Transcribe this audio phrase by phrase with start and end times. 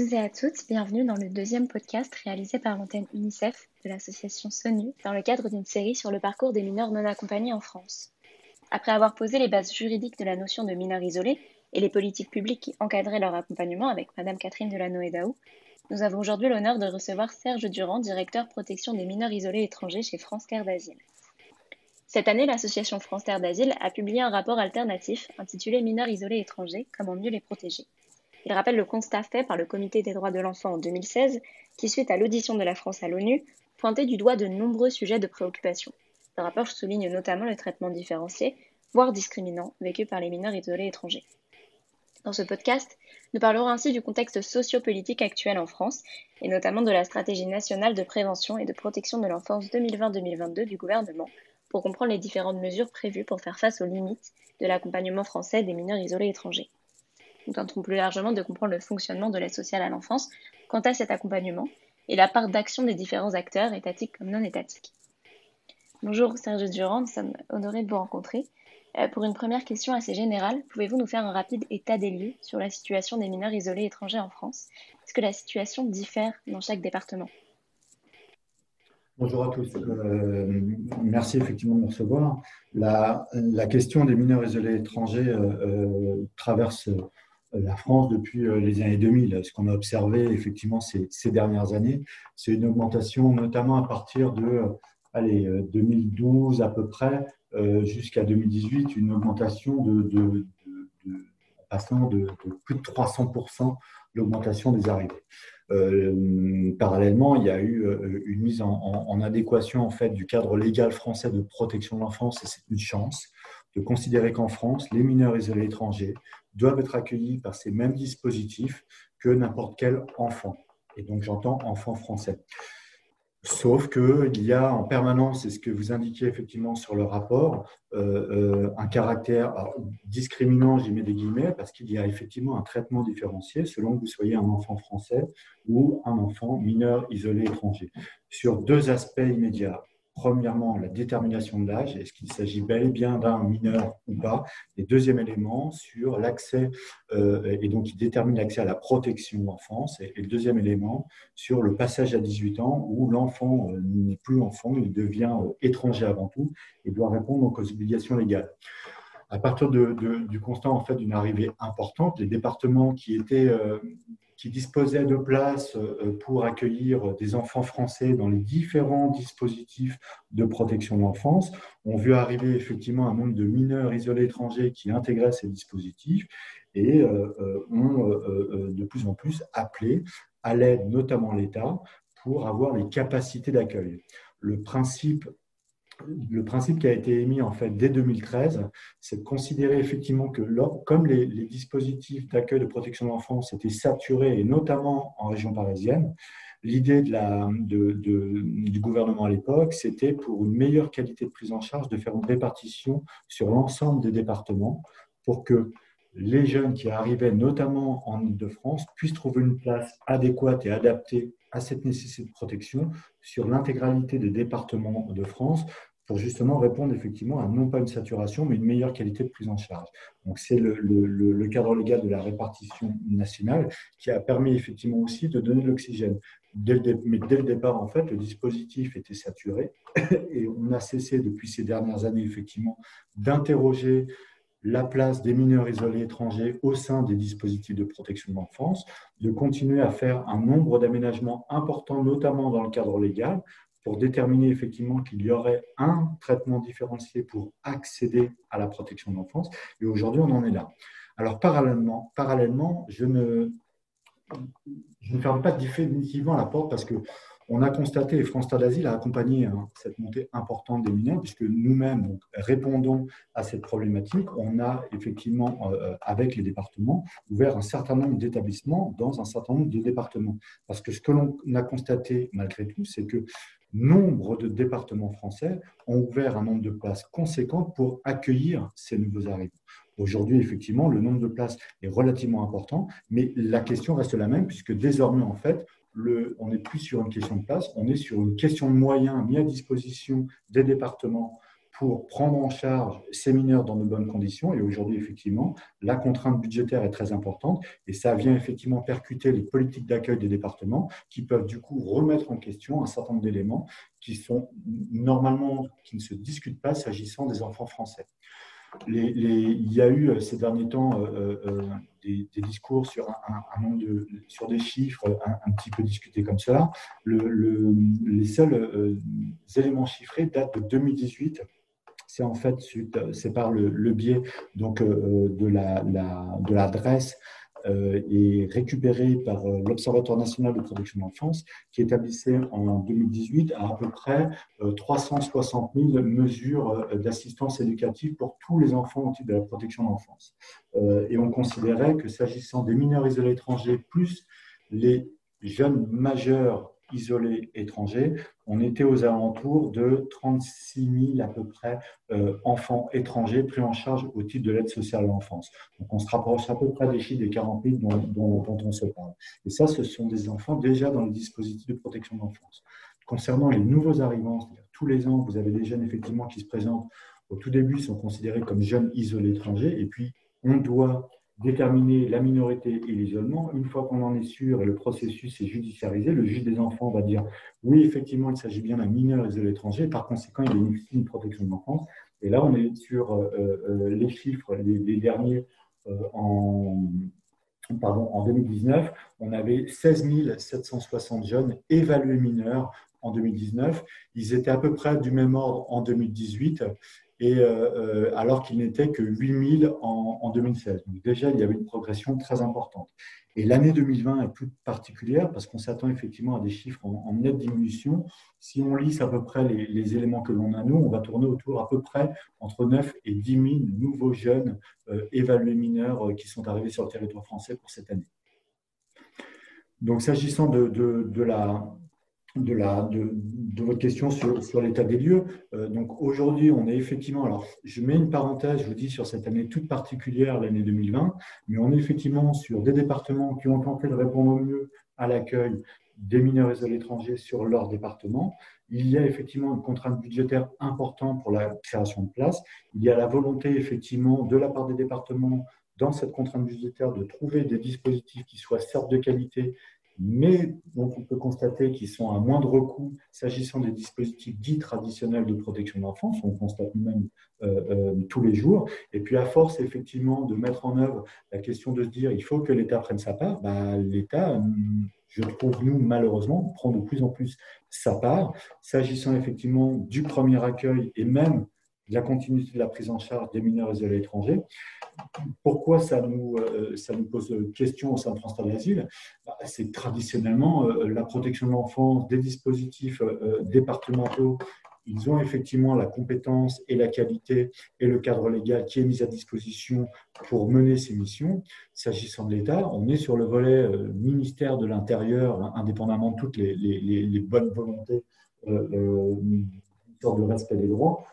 [0.00, 4.48] tous et à toutes, bienvenue dans le deuxième podcast réalisé par l'antenne UNICEF de l'association
[4.48, 8.10] SONU dans le cadre d'une série sur le parcours des mineurs non accompagnés en France.
[8.70, 11.38] Après avoir posé les bases juridiques de la notion de mineur isolé
[11.74, 15.36] et les politiques publiques qui encadraient leur accompagnement avec Madame Catherine Delanoë-Daou,
[15.90, 20.16] nous avons aujourd'hui l'honneur de recevoir Serge Durand, directeur protection des mineurs isolés étrangers chez
[20.16, 20.96] France Terre d'Asile.
[22.06, 26.86] Cette année, l'association France Terre d'Asile a publié un rapport alternatif intitulé Mineurs isolés étrangers,
[26.96, 27.84] comment mieux les protéger.
[28.46, 31.40] Il rappelle le constat fait par le Comité des droits de l'enfant en 2016,
[31.76, 33.44] qui, suite à l'audition de la France à l'ONU,
[33.76, 35.92] pointait du doigt de nombreux sujets de préoccupation.
[36.36, 38.56] Le rapport souligne notamment le traitement différencié,
[38.92, 41.24] voire discriminant, vécu par les mineurs isolés étrangers.
[42.24, 42.98] Dans ce podcast,
[43.32, 46.02] nous parlerons ainsi du contexte sociopolitique actuel en France,
[46.42, 50.76] et notamment de la stratégie nationale de prévention et de protection de l'enfance 2020-2022 du
[50.76, 51.28] gouvernement,
[51.68, 55.72] pour comprendre les différentes mesures prévues pour faire face aux limites de l'accompagnement français des
[55.72, 56.68] mineurs isolés étrangers.
[57.56, 60.30] Nous plus largement de comprendre le fonctionnement de l'aide sociale à l'enfance
[60.68, 61.66] quant à cet accompagnement
[62.08, 64.92] et la part d'action des différents acteurs, étatiques comme non étatiques.
[66.02, 68.46] Bonjour Serge Durand, nous sommes honorés de vous rencontrer.
[68.98, 72.34] Euh, pour une première question assez générale, pouvez-vous nous faire un rapide état des lieux
[72.40, 74.68] sur la situation des mineurs isolés étrangers en France?
[75.04, 77.28] Est-ce que la situation diffère dans chaque département?
[79.18, 79.74] Bonjour à tous.
[79.76, 80.62] Euh,
[81.02, 82.40] merci effectivement de me recevoir.
[82.74, 83.26] La,
[83.68, 86.88] question des mineurs isolés étrangers euh, traverse
[87.52, 89.40] la France depuis les années 2000.
[89.44, 92.04] Ce qu'on a observé effectivement ces, dernières années,
[92.36, 94.62] c'est une augmentation notamment à partir de
[95.12, 100.46] allez, 2012 à peu près euh, jusqu'à 2018 une augmentation de, de,
[101.68, 102.28] passant de,
[102.64, 103.76] plus de 300%
[104.14, 105.24] l'augmentation des arrivées.
[105.72, 110.56] Euh, parallèlement, il y a eu euh, une mise en, adéquation en fait du cadre
[110.56, 113.26] légal français de protection de l'enfance et c'est une chance
[113.76, 116.14] de considérer qu'en France, les mineurs isolés étrangers
[116.54, 118.84] doivent être accueillis par ces mêmes dispositifs
[119.18, 120.56] que n'importe quel enfant.
[120.96, 122.40] Et donc j'entends enfant français.
[123.42, 127.70] Sauf qu'il y a en permanence, c'est ce que vous indiquiez effectivement sur le rapport,
[127.94, 129.54] euh, euh, un caractère
[130.04, 134.00] discriminant, j'y mets des guillemets, parce qu'il y a effectivement un traitement différencié selon que
[134.00, 135.26] vous soyez un enfant français
[135.66, 137.90] ou un enfant mineur isolé étranger.
[138.28, 139.82] Sur deux aspects immédiats
[140.14, 144.44] premièrement, la détermination de l'âge, est-ce qu'il s'agit bel et bien d'un mineur ou pas?
[144.76, 146.70] Et deuxième élément, sur l'accès,
[147.12, 150.00] euh, et donc il détermine l'accès à la protection enfance.
[150.00, 154.18] Et, et, le deuxième élément, sur le passage à 18 ans, où l'enfant euh, n'est
[154.22, 156.52] plus enfant, il devient euh, étranger avant tout
[156.84, 158.50] et doit répondre aux obligations légales
[159.30, 163.50] à partir du constat en fait d'une arrivée importante, les départements qui étaient
[164.40, 169.98] qui disposait de places euh, pour accueillir des enfants français dans les différents dispositifs
[170.30, 171.52] de protection de l'enfance,
[171.84, 176.26] ont vu arriver effectivement un nombre de mineurs isolés étrangers qui intégraient ces dispositifs
[176.74, 178.08] et euh, euh, ont
[178.70, 180.04] de plus en plus appelé
[180.42, 181.78] à l'aide, notamment l'État,
[182.22, 184.00] pour avoir les capacités d'accueil.
[184.40, 185.28] Le principe
[186.30, 188.68] le principe qui a été émis en fait dès 2013,
[189.00, 190.42] c'est de considérer effectivement que
[190.84, 196.14] comme les, dispositifs d'accueil de protection de l'enfance étaient saturés, et notamment en région parisienne,
[196.62, 201.96] l'idée du gouvernement à l'époque, c'était pour une meilleure qualité de prise en charge de
[201.96, 204.82] faire une répartition sur l'ensemble des départements
[205.24, 205.72] pour que
[206.14, 211.60] les jeunes qui arrivaient notamment en Ile-de-France puissent trouver une place adéquate et adaptée à
[211.60, 212.90] cette nécessité de protection
[213.20, 215.64] sur l'intégralité des départements de France
[216.10, 219.46] pour justement répondre effectivement à non pas une saturation, mais une meilleure qualité de prise
[219.46, 219.86] en charge.
[220.26, 225.38] Donc c'est le, cadre légal de la répartition nationale qui a permis effectivement aussi de
[225.38, 226.18] donner de l'oxygène.
[227.04, 229.70] mais dès le départ, en fait, le dispositif était saturé
[230.32, 232.76] et on a cessé depuis ces dernières années effectivement
[233.16, 234.08] d'interroger
[234.64, 238.84] la place des mineurs isolés étrangers au sein des dispositifs de protection de l'enfance,
[239.20, 243.44] de continuer à faire un nombre d'aménagements importants, notamment dans le cadre légal,
[243.82, 249.16] pour déterminer effectivement qu'il y aurait un traitement différencié pour accéder à la protection de
[249.16, 249.48] l'enfance.
[249.80, 250.68] Et aujourd'hui, on en est là.
[251.16, 253.50] Alors, parallèlement, parallèlement je, ne,
[255.00, 256.94] je ne ferme pas définitivement la porte parce que
[257.52, 261.42] on a constaté, et France d'Asile a accompagné hein, cette montée importante des mineurs, puisque
[261.42, 264.28] nous-mêmes répondons à cette problématique.
[264.36, 269.54] On a effectivement, euh, avec les départements, ouvert un certain nombre d'établissements dans un certain
[269.54, 270.38] nombre de départements.
[270.68, 273.24] Parce que ce que l'on a constaté malgré tout, c'est que
[273.72, 279.28] nombre de départements français ont ouvert un nombre de places conséquentes pour accueillir ces nouveaux
[279.28, 279.52] arrivants.
[279.98, 284.46] Aujourd'hui, effectivement, le nombre de places est relativement important, mais la question reste la même,
[284.46, 285.66] puisque désormais, en fait,
[286.38, 289.26] on n'est plus sur une question de place, on est sur une question de moyens
[289.26, 291.38] mis à disposition des départements
[291.80, 294.52] pour prendre en charge ces mineurs dans de bonnes conditions.
[294.52, 299.40] Et aujourd'hui, effectivement, la contrainte budgétaire est très importante et ça vient effectivement percuter les
[299.40, 303.66] politiques d'accueil des départements qui peuvent du coup remettre en question un certain nombre d'éléments
[303.98, 304.50] qui sont
[304.92, 308.04] normalement, qui ne se discutent pas s'agissant des enfants français.
[308.86, 311.62] il y a eu euh, ces derniers temps euh, euh,
[312.02, 316.72] des, discours sur un, nombre de, sur des chiffres un, petit peu discutés comme ça.
[317.06, 318.98] les seuls
[319.56, 321.40] éléments chiffrés datent de 2018
[322.20, 322.56] c'est en fait
[323.12, 324.20] c'est par le, biais
[324.54, 325.46] donc, euh, de
[326.52, 327.16] l'adresse
[327.64, 332.80] la, euh, et récupéré par euh, l'Observatoire national de protection de l'enfance, qui établissait en
[332.80, 334.28] 2018 à à peu près
[334.76, 339.88] 360 000 mesures d'assistance éducative pour tous les enfants au titre de la protection de
[339.88, 340.34] l'enfance.
[341.08, 344.26] et on considérait que s'agissant des mineurs isolés étrangers, plus
[344.70, 345.10] les
[345.42, 348.14] jeunes majeurs isolés étrangers,
[348.46, 351.78] on était aux alentours de 36 000 à peu près
[352.10, 355.50] euh, enfants étrangers pris en charge au titre de l'aide sociale à l'enfance.
[355.78, 358.86] Donc on se rapproche à peu près des chiffres des 40 000 dont, on se
[358.86, 359.12] parle.
[359.46, 362.62] Et ça, ce sont des enfants déjà dans les dispositifs de protection de l'enfance.
[363.06, 366.88] Concernant les nouveaux arrivants, tous les ans, vous avez des jeunes effectivement qui se présentent
[367.28, 371.08] au tout début, sont considérés comme jeunes isolés étrangers, et puis on doit
[371.42, 373.50] déterminer la minorité et l'isolement.
[373.52, 376.90] Une fois qu'on en est sûr et le processus est judiciarisé, le juge des enfants
[376.90, 377.24] va dire
[377.62, 379.86] oui, effectivement, il s'agit bien d'un mineur isolé étranger.
[379.86, 381.82] Par conséquent, il bénéficie d'une protection de l'enfance.
[382.22, 383.30] Et là, on est sur euh,
[383.68, 385.46] euh, les chiffres, les, derniers
[385.86, 386.90] euh, en,
[387.80, 388.92] pardon, en 2019.
[389.20, 393.82] On avait 16 760 jeunes évalués mineurs en 2019.
[394.14, 396.64] Ils étaient à peu près du même ordre en 2018
[397.22, 400.84] euh, euh, alors qu'il n'était que 8000 en, en 2016.
[400.86, 402.88] Donc déjà, il y avait une progression très importante.
[403.36, 407.38] Et l'année 2020 est plus particulière parce qu'on s'attend effectivement à des chiffres en, nette
[407.38, 408.04] diminution.
[408.40, 411.26] Si on lisse à peu près les, éléments que l'on a, nous, on va tourner
[411.26, 413.44] autour à peu près entre 9 et 10 000
[413.78, 414.58] nouveaux jeunes
[414.88, 418.06] euh, évalués mineurs qui sont arrivés sur le territoire français pour cette année.
[419.80, 421.72] Donc, s'agissant de, de, de, la,
[422.36, 425.24] de, la, de, de, votre question sur, sur l'état des lieux.
[425.54, 429.06] Euh, donc aujourd'hui, on est effectivement, alors je mets une parenthèse, je vous dis sur
[429.06, 431.14] cette année toute particulière, l'année 2020,
[431.48, 435.06] mais on est effectivement sur des départements qui ont tenté de répondre au mieux à
[435.06, 435.62] l'accueil
[435.96, 438.34] des mineurs isolés étrangers sur leur département.
[438.70, 442.42] Il y a effectivement une contrainte budgétaire importante pour la création de places.
[442.74, 445.44] Il y a la volonté effectivement de la part des départements
[445.76, 449.56] dans cette contrainte budgétaire de trouver des dispositifs qui soient certes de qualité
[450.00, 455.26] mais donc on peut constater qu'ils sont à moindre coût s'agissant des dispositifs dits traditionnels
[455.26, 457.08] de protection de l'enfance, on constate même
[457.42, 458.68] euh, euh, tous les jours.
[458.92, 462.22] Et puis à force effectivement de mettre en œuvre la question de se dire il
[462.22, 466.80] faut que l'État prenne sa part, bah, l'État, hum, je trouve nous malheureusement, prend de
[466.80, 467.36] plus en plus
[467.68, 468.32] sa part,
[468.62, 471.46] s'agissant effectivement du premier accueil et même
[471.90, 474.40] la continuité de la prise en charge des mineurs isolés étrangers.
[475.42, 478.88] Pourquoi ça nous, euh, ça nous pose question au sein de France d'Asile
[479.19, 484.38] bah, C'est traditionnellement euh, la protection de l'enfance, des dispositifs euh, départementaux.
[484.86, 489.02] Ils ont effectivement la compétence et la qualité et le cadre légal qui est mis
[489.02, 489.86] à disposition
[490.28, 491.42] pour mener ces missions.
[491.74, 497.20] S'agissant de l'État, on est sur le volet ministère de l'Intérieur, indépendamment de toutes les
[497.20, 498.04] bonnes volontés
[498.48, 499.16] euh,
[500.02, 501.04] de respect des droits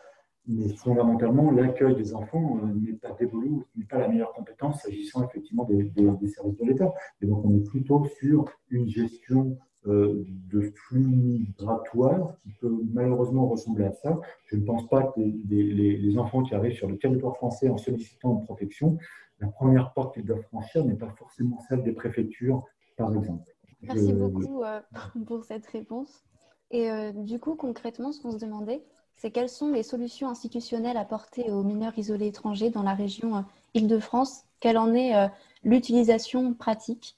[0.48, 5.22] mais fondamentalement, l'accueil des enfants euh, n'est pas dévolu, n'est pas la meilleure compétence s'agissant
[5.28, 5.92] effectivement des,
[6.26, 6.92] services de l'État.
[7.20, 13.46] Et donc, on est plutôt sur une gestion euh, de flux migratoires qui peut malheureusement
[13.46, 14.18] ressembler à ça.
[14.46, 18.38] Je ne pense pas que les, enfants qui arrivent sur le territoire français en sollicitant
[18.38, 18.96] une protection,
[19.40, 22.64] la première porte qu'ils doivent franchir n'est pas forcément celle des préfectures,
[22.96, 23.44] par exemple.
[23.82, 24.80] Merci beaucoup euh,
[25.26, 26.24] pour cette réponse.
[26.70, 28.84] Et du coup, concrètement, ce qu'on se demandait,
[29.18, 33.40] c'est quelles sont les solutions institutionnelles apportées aux mineurs isolés étrangers dans la région euh,
[33.74, 34.44] Île-de-France?
[34.60, 35.26] Quelle en est euh,
[35.64, 37.16] l'utilisation pratique?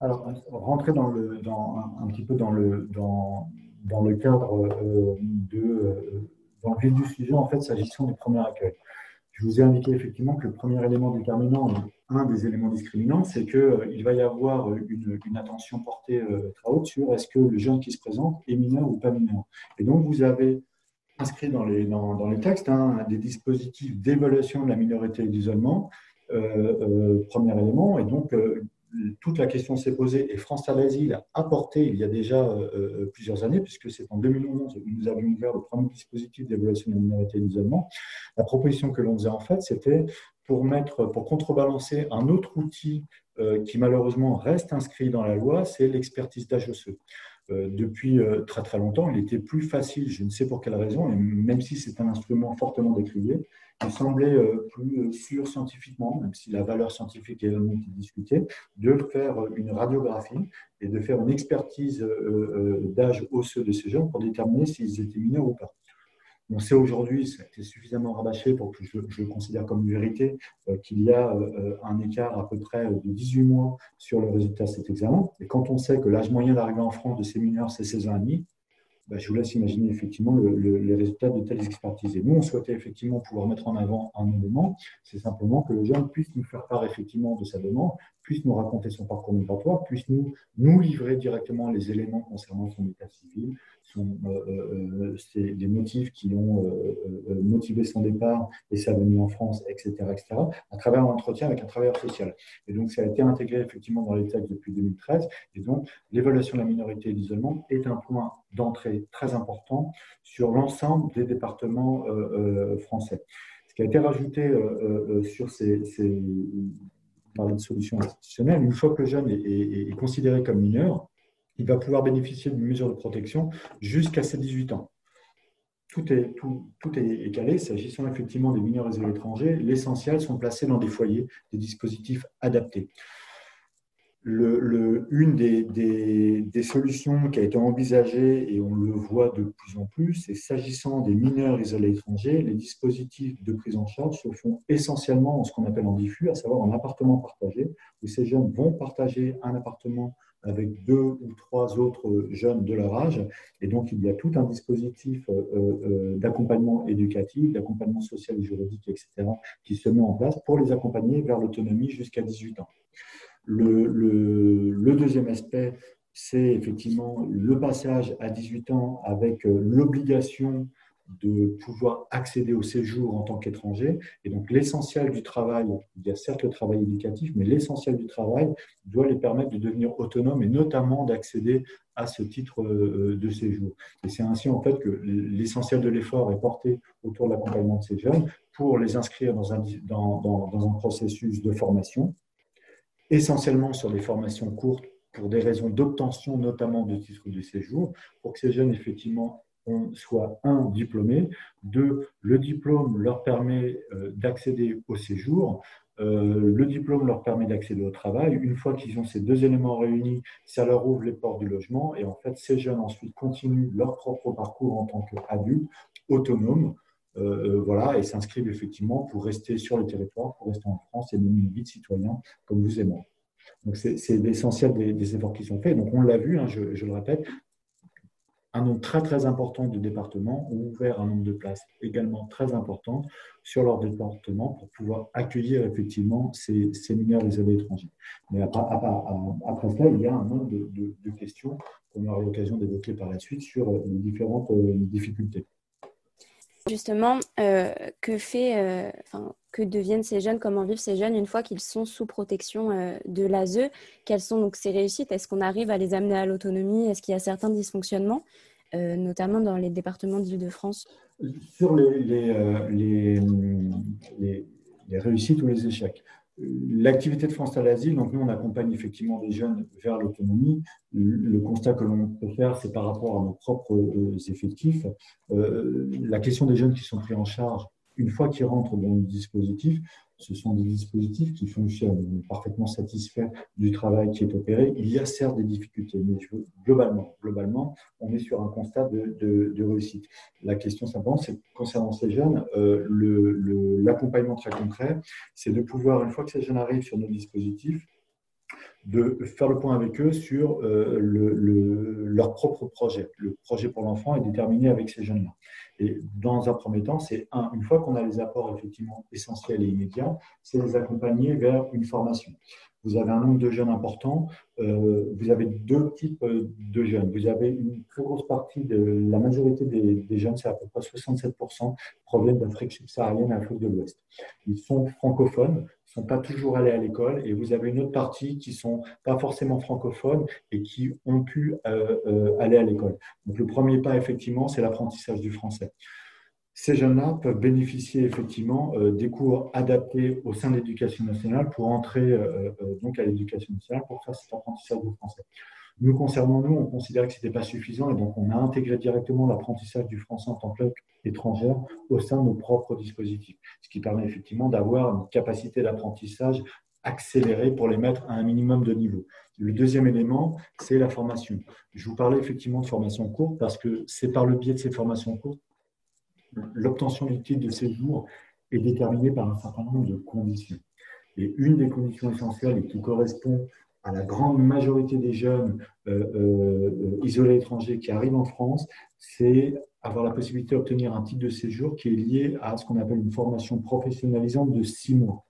[0.00, 3.48] Alors, rentrer dans le, un, petit peu dans le, dans,
[4.02, 6.28] le cadre euh, de,
[6.62, 8.74] dans le vif du sujet, en fait, s'agissant du premier accueil.
[9.38, 11.68] Je vous ai indiqué effectivement que le premier élément déterminant,
[12.08, 16.72] un des éléments discriminants, c'est qu'il euh, va y avoir une, attention portée euh, très
[16.72, 19.44] haute sur est-ce que le jeune qui se présente est mineur ou pas mineur.
[19.78, 20.62] Et donc, vous avez
[21.18, 25.90] inscrit dans les, dans, les textes hein, des dispositifs d'évaluation de la minorité et d'isolement,
[26.32, 28.34] euh, premier élément, et donc
[29.20, 32.42] toute la question s'est posée et France à l'asile a apporté il y a déjà
[32.42, 36.46] euh, euh, plusieurs années, puisque c'est en 2011 où nous avions ouvert le premier dispositif
[36.46, 37.88] d'évaluation de la minorité et l'isolement.
[38.36, 40.06] La proposition que l'on faisait en fait, c'était
[40.44, 43.04] pour mettre, pour contrebalancer un autre outil
[43.38, 46.96] euh, qui malheureusement reste inscrit dans la loi, c'est l'expertise d'HEC.
[47.48, 49.08] depuis très très longtemps.
[49.10, 52.08] Il était plus facile, je ne sais pour quelle raison, et même si c'est un
[52.08, 53.46] instrument fortement décrié,
[53.84, 54.36] il semblait
[54.72, 57.54] plus sûr scientifiquement, même si la valeur scientifique est
[57.88, 60.48] discutée, de faire une radiographie
[60.80, 62.06] et de faire une expertise
[62.94, 65.74] d'âge osseux de ces jeunes pour déterminer s'ils étaient mineurs ou pas.
[66.48, 69.98] On sait aujourd'hui, ça a été suffisamment rabâché pour que je, le considère comme une
[69.98, 74.20] vérité, euh, qu'il y a euh, un écart à peu près de 18 mois sur
[74.20, 75.28] le résultat de cet examen.
[75.40, 78.08] Et quand on sait que l'âge moyen d'arrivée en France de ces mineurs, c'est 16
[78.08, 78.46] ans et demi,
[79.08, 82.16] bah, je vous laisse imaginer effectivement les résultats de telles expertises.
[82.16, 85.84] Et nous, on souhaitait effectivement pouvoir mettre en avant un élément, c'est simplement que le
[85.84, 87.92] jeune puisse nous faire part effectivement de sa demande,
[88.26, 92.84] puisse nous raconter son parcours migratoire, puisse nous, nous livrer directement les éléments concernant son
[92.88, 93.54] état civil,
[93.84, 99.28] son, euh, euh, les motifs qui ont euh, motivé son départ et sa venue en
[99.28, 100.24] France, etc., etc.,
[100.72, 102.34] à travers un entretien avec un travailleur social.
[102.66, 105.28] Et donc, ça a été intégré effectivement dans les textes depuis 2013.
[105.54, 109.92] Et donc, l'évaluation de la minorité et l'isolement est un point d'entrée très important
[110.24, 112.04] sur l'ensemble des départements
[112.80, 113.22] français.
[113.68, 114.50] Ce qui a été rajouté
[115.22, 115.84] sur ces
[117.36, 121.08] parler de solutions institutionnelles, une fois que le jeune est, considéré comme mineur,
[121.58, 123.50] il va pouvoir bénéficier d'une mesure de protection
[123.80, 124.90] jusqu'à ses 18 ans.
[125.88, 127.56] Tout est, tout, est calé.
[127.58, 132.26] S'agissant effectivement des mineurs et des étrangers, l'essentiel sont placés dans des foyers, des dispositifs
[132.40, 132.88] adaptés
[134.26, 140.14] une des, solutions qui a été envisagée, et on le voit de plus en plus,
[140.14, 145.40] c'est s'agissant des mineurs isolés étrangers, les dispositifs de prise en charge se font essentiellement
[145.40, 147.70] en ce qu'on appelle en diffus, à savoir en appartement partagé,
[148.02, 152.94] où ces jeunes vont partager un appartement avec deux ou trois autres jeunes de leur
[152.94, 153.26] âge.
[153.60, 158.42] Et donc, il y a tout un dispositif euh, euh, d'accompagnement éducatif, d'accompagnement social et
[158.42, 159.28] juridique, etc.,
[159.64, 162.68] qui se met en place pour les accompagner vers l'autonomie jusqu'à 18 ans.
[163.46, 165.74] Le, deuxième aspect,
[166.12, 170.68] c'est effectivement le passage à 18 ans avec euh, l'obligation
[171.22, 173.98] de pouvoir accéder au séjour en tant qu'étranger.
[174.24, 178.06] Et donc l'essentiel du travail, il y a certes le travail éducatif, mais l'essentiel du
[178.06, 178.52] travail
[178.84, 181.62] doit les permettre de devenir autonomes et notamment d'accéder
[181.94, 183.70] à ce titre euh, de séjour.
[184.04, 187.84] Et c'est ainsi en fait que l'essentiel de l'effort est porté autour de l'accompagnement de
[187.84, 192.14] ces jeunes pour les inscrire dans un, dans, dans un processus de formation
[193.10, 198.34] essentiellement sur des formations courtes pour des raisons d'obtention, notamment de titres de séjour, pour
[198.34, 199.44] que ces jeunes, effectivement,
[199.94, 201.28] soient, un, diplômés,
[201.62, 205.62] deux, le diplôme leur permet euh, d'accéder au séjour,
[205.98, 208.34] euh, le diplôme leur permet d'accéder au travail.
[208.34, 211.94] Une fois qu'ils ont ces deux éléments réunis, ça leur ouvre les portes du logement.
[211.96, 215.68] Et en fait, ces jeunes ensuite continuent leur propre parcours en tant qu'adultes,
[216.08, 216.74] autonomes,
[217.16, 221.40] voilà, et s'inscrivent effectivement pour rester sur le territoire, pour rester en France et mener
[221.40, 223.00] une vie de citoyen comme vous et moi.
[223.64, 225.76] Donc c'est l'essentiel des, efforts qui sont faits.
[225.76, 227.26] Donc on l'a vu, hein, je, le répète,
[228.52, 232.54] un nombre très très important de départements ont ouvert un nombre de places également très
[232.54, 233.02] important
[233.42, 237.90] sur leur département pour pouvoir accueillir effectivement ces, mineurs des étrangers.
[238.30, 238.62] Mais après,
[239.46, 241.58] après, cela, il y a un nombre de, de questions
[241.92, 245.46] qu'on aura l'occasion d'évoquer par la suite sur les différentes euh, difficultés.
[246.68, 248.90] Justement, euh, que fait, euh,
[249.52, 252.98] que deviennent ces jeunes, comment vivent ces jeunes une fois qu'ils sont sous protection euh,
[253.06, 253.70] de l'ASE
[254.04, 255.12] Quelles sont donc ces réussites?
[255.12, 256.88] Est-ce qu'on arrive à les amener à l'autonomie?
[256.88, 258.24] Est-ce qu'il y a certains dysfonctionnements,
[258.74, 260.86] notamment dans les départements d'Île-de-France?
[261.56, 262.00] Sur les,
[262.68, 263.20] les,
[264.98, 266.04] réussites ou les échecs.
[266.38, 270.62] L'activité de France à l'asile, donc nous on accompagne effectivement des jeunes vers l'autonomie.
[270.92, 274.86] Le constat que l'on peut faire, c'est par rapport à nos propres euh, effectifs.
[275.30, 277.64] Euh, la question des jeunes qui sont pris en charge,
[277.96, 279.80] une fois qu'ils rentrent dans le dispositif,
[280.18, 284.72] ce sont des dispositifs qui fonctionnent parfaitement satisfaits du travail qui est opéré.
[284.76, 286.18] Il y a certes des difficultés, mais
[286.64, 290.06] globalement, globalement, on est sur un constat de, réussite.
[290.42, 292.86] La question simplement, c'est concernant ces jeunes, euh,
[293.82, 295.00] l'accompagnement très concret,
[295.34, 297.86] c'est de pouvoir, une fois que ces jeunes arrivent sur nos dispositifs,
[298.84, 303.10] de faire le point avec eux sur euh, leur propre projet.
[303.18, 305.30] Le projet pour l'enfant est déterminé avec ces jeunes-là.
[305.78, 309.62] Et dans un premier temps, c'est un, une fois qu'on a les apports effectivement essentiels
[309.62, 312.32] et immédiats, c'est les accompagner vers une formation.
[312.86, 314.28] Vous avez un nombre de jeunes important,
[314.60, 317.10] euh, vous avez deux types euh, de jeunes.
[317.10, 318.76] Vous avez une très grosse partie de
[319.10, 321.74] la majorité des, jeunes, c'est à peu près 67%,
[322.04, 323.98] proviennent d'Afrique subsaharienne et Afrique de l'Ouest.
[324.46, 328.38] Ils sont francophones, sont pas toujours allés à l'école et vous avez une autre partie
[328.38, 332.98] qui sont pas forcément francophones et qui ont pu euh, euh, aller à l'école.
[333.24, 335.72] Donc le premier pas effectivement, c'est l'apprentissage du français.
[336.52, 341.68] Ces jeunes-là peuvent bénéficier effectivement euh, des cours adaptés au sein de l'éducation nationale pour
[341.68, 342.18] entrer
[342.82, 345.22] donc à l'éducation nationale pour faire cet apprentissage du français.
[345.80, 348.78] Nous, concernant nous, on considérait que ce n'était pas suffisant et donc on a intégré
[348.78, 350.72] directement l'apprentissage du français en tant que langue
[351.04, 351.56] étrangère
[351.90, 356.42] au sein de nos propres dispositifs, ce qui permet effectivement d'avoir une capacité d'apprentissage
[356.82, 359.06] accélérée pour les mettre à un minimum de niveau.
[359.38, 361.38] Le deuxième élément, c'est la formation.
[361.74, 364.70] Je vous parlais effectivement de formation courte parce que c'est par le biais de ces
[364.70, 365.40] formations courtes,
[366.54, 368.06] l'obtention du titre de séjour
[368.52, 370.58] est déterminée par un certain nombre de conditions.
[371.18, 373.46] Et une des conditions essentielles et qui correspond
[373.86, 378.66] à la grande majorité des jeunes euh, euh, isolés étrangers qui arrivent en France,
[378.98, 382.78] c'est avoir la possibilité d'obtenir un titre de séjour qui est lié à ce qu'on
[382.78, 385.24] appelle une formation professionnalisante de six mois.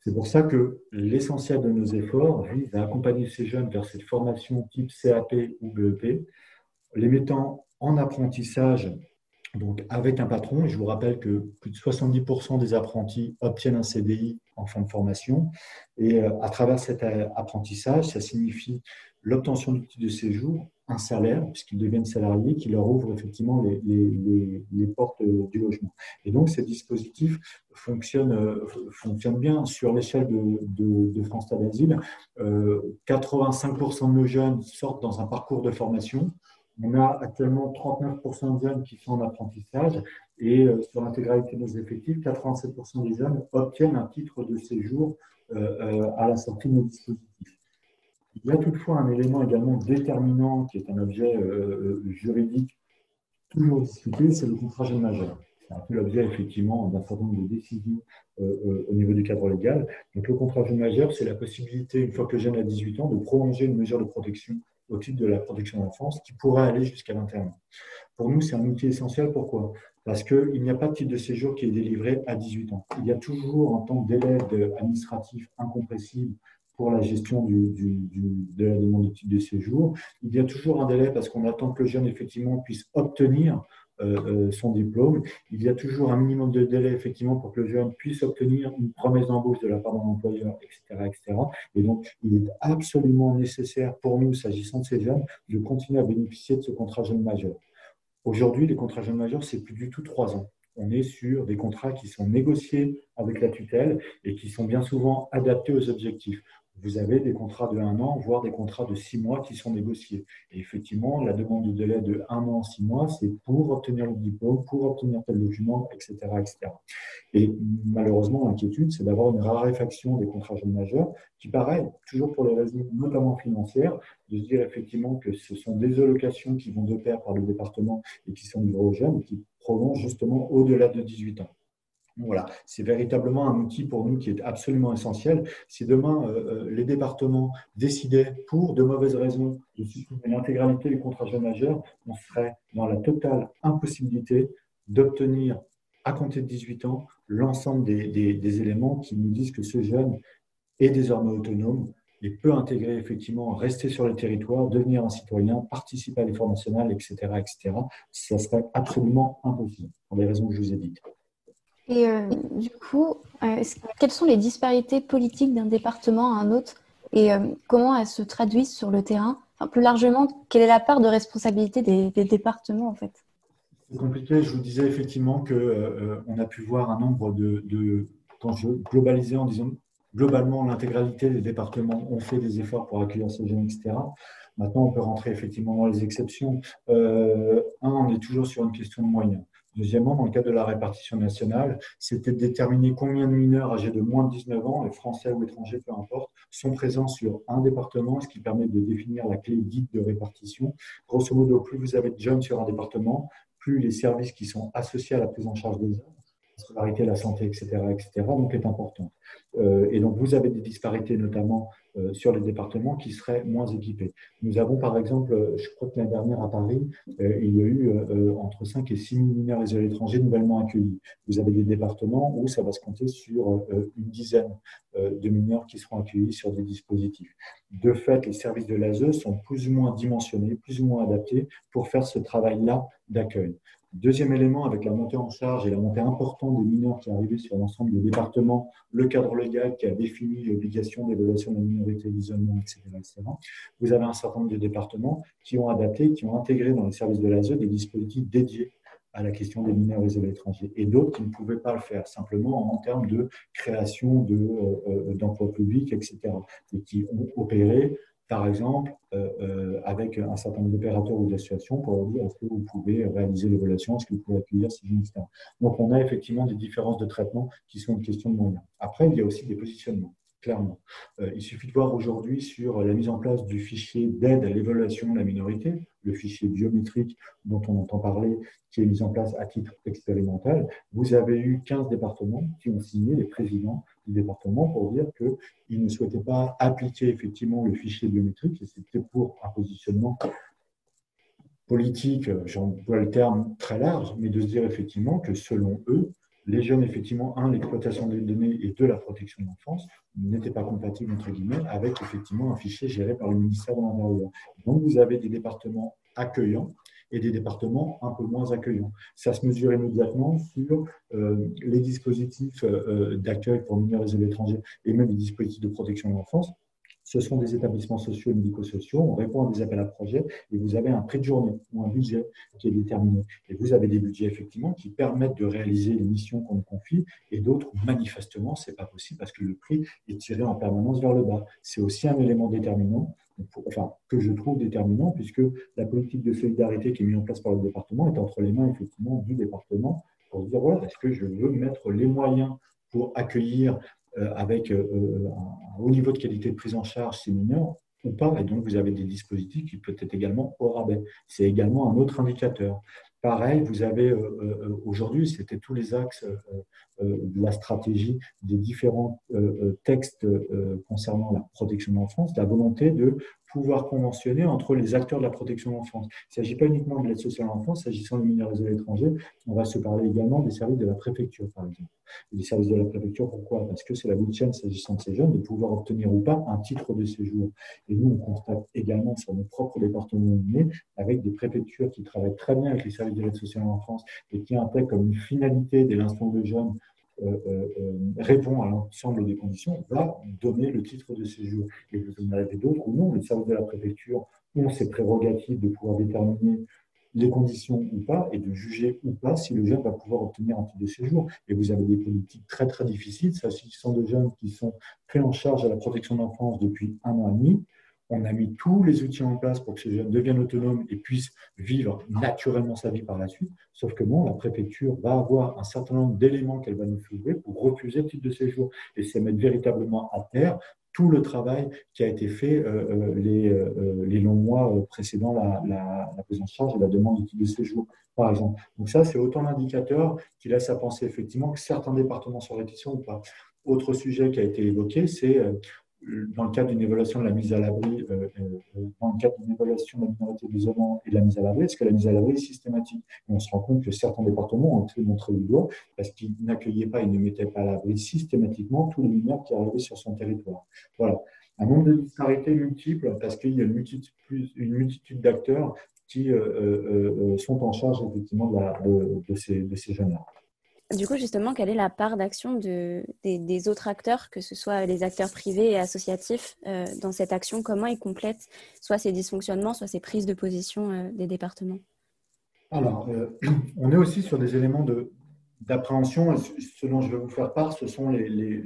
[0.00, 4.02] C'est pour ça que l'essentiel de nos efforts vise à accompagner ces jeunes vers cette
[4.02, 6.28] formation type CAP ou BEP,
[6.94, 8.94] les mettant en apprentissage
[9.58, 10.66] donc avec un patron.
[10.66, 14.90] Je vous rappelle que plus de 70% des apprentis obtiennent un CDI en fin de
[14.90, 15.50] formation.
[15.96, 18.82] Et euh, à travers cet euh, apprentissage, ça signifie
[19.22, 24.86] l'obtention du titre de séjour, un salaire, puisqu'ils deviennent salariés, qui leur ouvre effectivement les,
[24.94, 25.94] portes euh, du logement.
[26.26, 27.38] Et donc, ces dispositifs
[27.72, 28.60] fonctionnent,
[28.92, 31.98] fonctionnent bien sur l'échelle de, France Stade Asile.
[32.38, 36.30] 85% de nos jeunes sortent dans un parcours de formation.
[36.82, 40.02] On a actuellement 39% de jeunes qui sont en apprentissage
[40.38, 45.16] et euh, sur l'intégralité de nos effectifs, 87% des jeunes obtiennent un titre de séjour
[45.54, 47.58] euh, euh, à la sortie de nos dispositifs.
[48.34, 51.38] Il y a toutefois un élément également déterminant qui est un objet
[52.08, 52.76] juridique
[53.48, 55.38] toujours discuté, c'est le contrat jeune majeur.
[55.60, 58.02] C'est un peu l'objet effectivement d'un certain nombre de décisions
[58.38, 59.86] au niveau du cadre légal.
[60.16, 62.98] Donc le contrat jeune majeur, c'est la possibilité, une fois que le jeune a 18
[62.98, 64.56] ans, de prolonger une mesure de protection
[64.88, 67.60] au titre de la protection de l'enfance qui pourrait aller jusqu'à 21 ans.
[68.16, 69.32] Pour nous, c'est un outil essentiel.
[69.32, 69.72] Pourquoi?
[70.04, 72.86] Parce qu'il n'y a pas de titre de séjour qui est délivré à 18 ans.
[72.98, 74.38] Il y a toujours un temps délai
[74.78, 76.34] administratif incompressible
[76.76, 79.96] pour la gestion de la demande de titre de séjour.
[80.22, 83.62] Il y a toujours un délai parce qu'on attend que le jeune, effectivement, puisse obtenir
[84.50, 85.22] son diplôme.
[85.50, 88.72] Il y a toujours un minimum de délai, effectivement, pour que le jeune puisse obtenir
[88.78, 91.38] une promesse d'embauche de la part de l'employeur, etc., etc.
[91.74, 96.04] Et donc, il est absolument nécessaire pour nous, s'agissant de ces jeunes, de continuer à
[96.04, 97.54] bénéficier de ce contrat jeune majeur.
[98.24, 100.48] Aujourd'hui, les contrats jeunes majeurs, c'est plus du tout trois ans.
[100.76, 104.82] On est sur des contrats qui sont négociés avec la tutelle et qui sont bien
[104.82, 106.42] souvent adaptés aux objectifs
[106.82, 109.72] vous avez des contrats de un an, voire des contrats de six mois qui sont
[109.72, 110.26] négociés.
[110.50, 114.16] Et effectivement, la demande de délai de un an, six mois, c'est pour obtenir le
[114.16, 116.16] diplôme, pour obtenir tel document, etc.
[116.38, 116.58] etc.
[117.32, 117.54] Et
[117.86, 122.54] malheureusement, l'inquiétude, c'est d'avoir une raréfaction des contrats jeunes majeurs, qui paraît, toujours pour les
[122.54, 126.96] raisons notamment financières, de se dire effectivement que ce sont des allocations qui vont de
[126.96, 131.02] pair par le département et qui sont livrées aux jeunes, qui prolongent justement au-delà de
[131.02, 131.50] 18 ans.
[132.16, 135.48] Voilà, c'est véritablement un outil pour nous qui est absolument essentiel.
[135.66, 141.00] Si demain euh, euh, les départements décidaient, pour de mauvaises raisons, de supprimer l'intégralité du
[141.00, 144.48] contrat jeune majeur, on serait dans la totale impossibilité
[144.86, 145.60] d'obtenir,
[146.04, 150.18] à compter de 18 ans, l'ensemble des, des, éléments qui nous disent que ce jeune
[150.78, 156.20] est désormais autonome et peut intégrer effectivement, rester sur le territoire, devenir un citoyen, participer
[156.20, 157.76] à l'effort national, etc., etc.
[158.12, 161.00] Ça serait absolument impossible, pour les raisons que je vous ai dites.
[161.88, 163.62] Et euh, du coup, euh,
[164.00, 166.74] quelles sont les disparités politiques d'un département à un autre
[167.12, 169.38] et euh, comment elles se traduisent sur le terrain?
[169.70, 173.24] Plus largement, quelle est la part de responsabilité des, départements en fait?
[173.90, 174.42] C'est compliqué.
[174.42, 178.08] Je vous disais effectivement qu'on on a pu voir un nombre de, de
[178.40, 179.70] quand je globalisais en disant
[180.14, 183.94] globalement l'intégralité des départements ont fait des efforts pour accueillir ces jeunes, etc.
[184.58, 186.60] Maintenant, on peut rentrer effectivement dans les exceptions.
[186.88, 189.42] un, on est toujours sur une question de moyens.
[189.76, 193.90] Deuxièmement, dans le cadre de la répartition nationale, c'était de déterminer combien de mineurs âgés
[193.90, 198.20] de moins de 19 ans, français ou étrangers, peu importe, sont présents sur un département,
[198.20, 200.74] ce qui permet de définir la clé dite de répartition.
[201.08, 204.70] Grosso modo, plus vous avez de jeunes sur un département, plus les services qui sont
[204.74, 206.14] associés à la prise en charge des jeunes
[206.56, 209.12] la scolarité, la santé, etc., etc., donc est importante.
[209.56, 211.70] Euh, et donc, vous avez des disparités, notamment
[212.12, 214.12] sur les départements qui seraient moins équipés.
[214.42, 216.88] Nous avons, par exemple, je crois que l'année dernière à Paris,
[217.20, 218.00] euh, il y a eu
[218.36, 221.00] entre 5 et 6 000 mineurs isolés étrangers nouvellement accueillis.
[221.28, 224.52] Vous avez des départements où ça va se compter sur une dizaine
[224.96, 227.34] de mineurs qui seront accueillis sur des dispositifs.
[227.70, 231.48] De fait, les services de l'ASE sont plus ou moins dimensionnés, plus ou moins adaptés
[231.72, 233.56] pour faire ce travail-là d'accueil.
[233.94, 237.38] Deuxième élément, avec la montée en charge et la montée importante des mineurs qui arrivaient
[237.38, 242.10] sur l'ensemble des départements, le cadre légal qui a défini l'obligation d'évaluation de la minorité
[242.10, 242.80] d'isolement, etc.,
[243.78, 246.92] vous avez un certain nombre de départements qui ont adapté, qui ont intégré dans les
[246.92, 248.72] services de l'ASE des dispositifs dédiés
[249.12, 252.08] à la question des mineurs isolés étrangers et d'autres qui ne pouvaient pas le faire,
[252.08, 256.18] simplement en termes de création euh, euh, d'emplois publics, etc.,
[256.72, 257.96] et qui ont opéré
[258.28, 262.36] par exemple, euh, euh, avec un certain nombre d'opérateurs ou d'associations pour leur dire est-ce
[262.36, 265.20] que vous pouvez réaliser l'évaluation, est-ce que vous pouvez accueillir ces jeunes, etc.
[265.60, 268.62] Donc, on a effectivement des différences de traitement qui sont une question de moyens.
[268.80, 270.78] Après, il y a aussi des positionnements clairement.
[271.20, 274.50] Euh, il suffit de voir aujourd'hui sur la mise en place du fichier d'aide à
[274.50, 278.38] l'évaluation de la minorité, le fichier biométrique dont on entend parler,
[278.70, 280.68] qui est mis en place à titre expérimental.
[280.92, 285.82] Vous avez eu 15 départements qui ont signé, les présidents du département, pour dire qu'ils
[285.82, 290.18] ne souhaitaient pas appliquer effectivement le fichier biométrique, et c'était pour un positionnement
[291.66, 296.10] politique, j'emploie le terme très large, mais de se dire effectivement que selon eux,
[296.46, 300.62] les jeunes, effectivement, un, l'exploitation des données et deux, la protection de l'enfance, n'étaient pas
[300.62, 304.30] compatibles, entre guillemets, avec effectivement un fichier géré par le ministère de l'Intérieur.
[304.66, 306.74] Donc, vous avez des départements accueillants
[307.14, 308.92] et des départements un peu moins accueillants.
[309.14, 314.92] Ça se mesure immédiatement sur euh, les dispositifs euh, d'accueil pour mineurs et étrangers et
[314.92, 316.52] même les dispositifs de protection de l'enfance
[317.04, 319.00] ce sont des établissements sociaux et médico-sociaux.
[319.00, 321.84] On répond à des appels à projets et vous avez un prix de journée ou
[321.84, 322.26] un budget
[322.58, 323.24] qui est déterminé.
[323.48, 327.40] Et vous avez des budgets effectivement qui permettent de réaliser les missions qu'on confie et
[327.40, 331.12] d'autres, manifestement, ce n'est pas possible parce que le prix est tiré en permanence vers
[331.12, 331.44] le bas.
[331.62, 333.14] C'est aussi un élément déterminant,
[333.66, 335.42] enfin, que je trouve déterminant puisque
[335.76, 338.52] la politique de solidarité qui est mise en place par le département est entre les
[338.52, 342.52] mains effectivement du département pour se dire voilà, est-ce que je veux mettre les moyens
[342.90, 343.78] pour accueillir
[344.18, 347.74] euh, avec euh, euh, un haut niveau de qualité de prise en charge ces mineurs
[348.04, 348.34] ou pas?
[348.38, 351.02] Et donc, vous avez des dispositifs qui peuvent être également au rabais.
[351.26, 352.80] C'est également un autre indicateur.
[353.24, 354.14] Pareil, vous avez
[354.84, 356.26] aujourd'hui, c'était tous les axes
[357.00, 359.22] de la stratégie des différents
[359.82, 360.26] textes
[360.88, 363.16] concernant la protection de l'enfance, la volonté de
[363.54, 366.06] pouvoir conventionner entre les acteurs de la protection de l'enfance.
[366.06, 369.12] Il ne s'agit pas uniquement de l'aide sociale à l'enfance, s'agissant des mineurs et étrangers,
[369.46, 371.90] on va se parler également des services de la préfecture, par exemple.
[372.32, 373.66] Les services de la préfecture, pourquoi?
[373.68, 376.44] Parce que c'est la bout chaîne, s'agissant de ces jeunes, de pouvoir obtenir ou pas
[376.48, 377.50] un titre de séjour.
[377.88, 380.38] Et nous, on constate également sur nos propres départements
[380.96, 384.04] avec des préfectures qui travaillent très bien avec les services de l'aide sociale à l'enfance
[384.32, 386.74] et qui intègrent comme une finalité dès l'instant de jeunes
[388.18, 391.66] répond à l'ensemble des conditions, va donner le titre de séjour.
[391.92, 393.12] Et vous en avez d'autres ou non.
[393.12, 396.64] Les services de la préfecture ont ces prérogatives de pouvoir déterminer
[397.14, 400.58] les conditions ou pas et de juger ou pas si le jeune va pouvoir obtenir
[400.58, 401.28] un titre de séjour.
[401.48, 404.72] Et vous avez des politiques très très difficiles, s'agissant de jeunes qui sont
[405.06, 407.64] pris en charge à la protection d'enfance depuis un an et demi
[408.10, 410.96] on a mis tous les outils en place pour que ces jeunes deviennent autonomes et
[410.96, 413.50] puissent vivre naturellement sa vie par la suite.
[413.72, 417.34] Sauf que non, la préfecture va avoir un certain nombre d'éléments qu'elle va nous trouver
[417.34, 418.70] pour refuser le titre de séjour.
[418.96, 420.58] Et c'est mettre véritablement à terre
[420.94, 425.60] tout le travail qui a été fait euh, euh, euh, les, longs mois précédant la,
[425.66, 428.62] la, prise en charge et la demande de titre de séjour, par exemple.
[428.78, 432.92] Donc ça, c'est autant d'indicateurs qui laissent à penser effectivement que certains départements sont réticents
[432.92, 433.20] ou pas.
[433.64, 435.40] Autre sujet qui a été évoqué, c'est
[436.36, 439.34] dans le cadre d'une évaluation de la mise à l'abri, euh, euh, dans le cadre
[439.38, 441.92] d'une évaluation de la minorité d'isolement et de la mise à l'abri, est-ce que la
[441.92, 443.04] mise à l'abri est systématique?
[443.28, 446.86] On se rend compte que certains départements ont été montrés du doigt parce qu'ils n'accueillaient
[446.86, 450.14] pas et ne mettaient pas à l'abri systématiquement tous les mineurs qui arrivaient sur son
[450.14, 450.66] territoire.
[450.98, 451.20] Voilà.
[451.58, 455.74] Un nombre de disparités multiples parce qu'il y a une multitude, d'acteurs
[456.08, 460.24] qui euh, sont en charge effectivement de, de ces, de ces jeunes-là.
[460.92, 464.84] Du coup, justement, quelle est la part d'action de, des, autres acteurs, que ce soit
[464.84, 467.62] les acteurs privés et associatifs, euh, dans cette action?
[467.62, 468.48] Comment ils complètent
[468.82, 471.78] soit ces dysfonctionnements, soit ces prises de position euh, des départements?
[472.70, 473.38] Alors, euh,
[473.78, 474.84] on est aussi sur des éléments
[475.62, 476.36] d'appréhension.
[476.36, 478.62] Ce dont je vais vous faire part, ce sont les,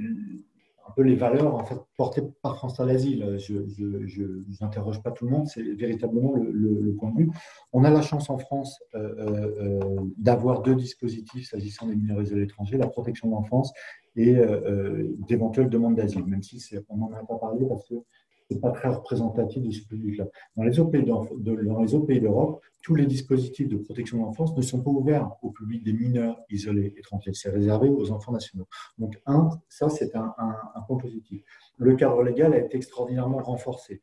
[0.89, 3.37] un peu les valeurs en fait, portées par France à l'asile.
[3.37, 7.31] Je n'interroge pas tout le monde, c'est véritablement le, point de vue.
[7.73, 12.19] On a la chance en France euh, euh, euh, d'avoir deux dispositifs s'agissant des mineurs
[12.19, 13.71] à l'étranger, la protection de l'enfance
[14.15, 14.35] et
[15.27, 17.95] d'éventuelles demandes d'asile, même si on n'en a pas parlé parce que
[18.49, 20.27] n'est pas très représentatif de ce public-là.
[20.55, 24.91] Dans les autres pays d'Europe, tous les dispositifs de protection de l'enfance ne sont pas
[24.91, 27.33] ouverts au public des mineurs isolés étrangers.
[27.33, 28.67] C'est réservé aux enfants nationaux.
[28.97, 31.43] Donc, un, ça, c'est un, un point positif.
[31.77, 34.01] Le cadre légal a été extraordinairement renforcé.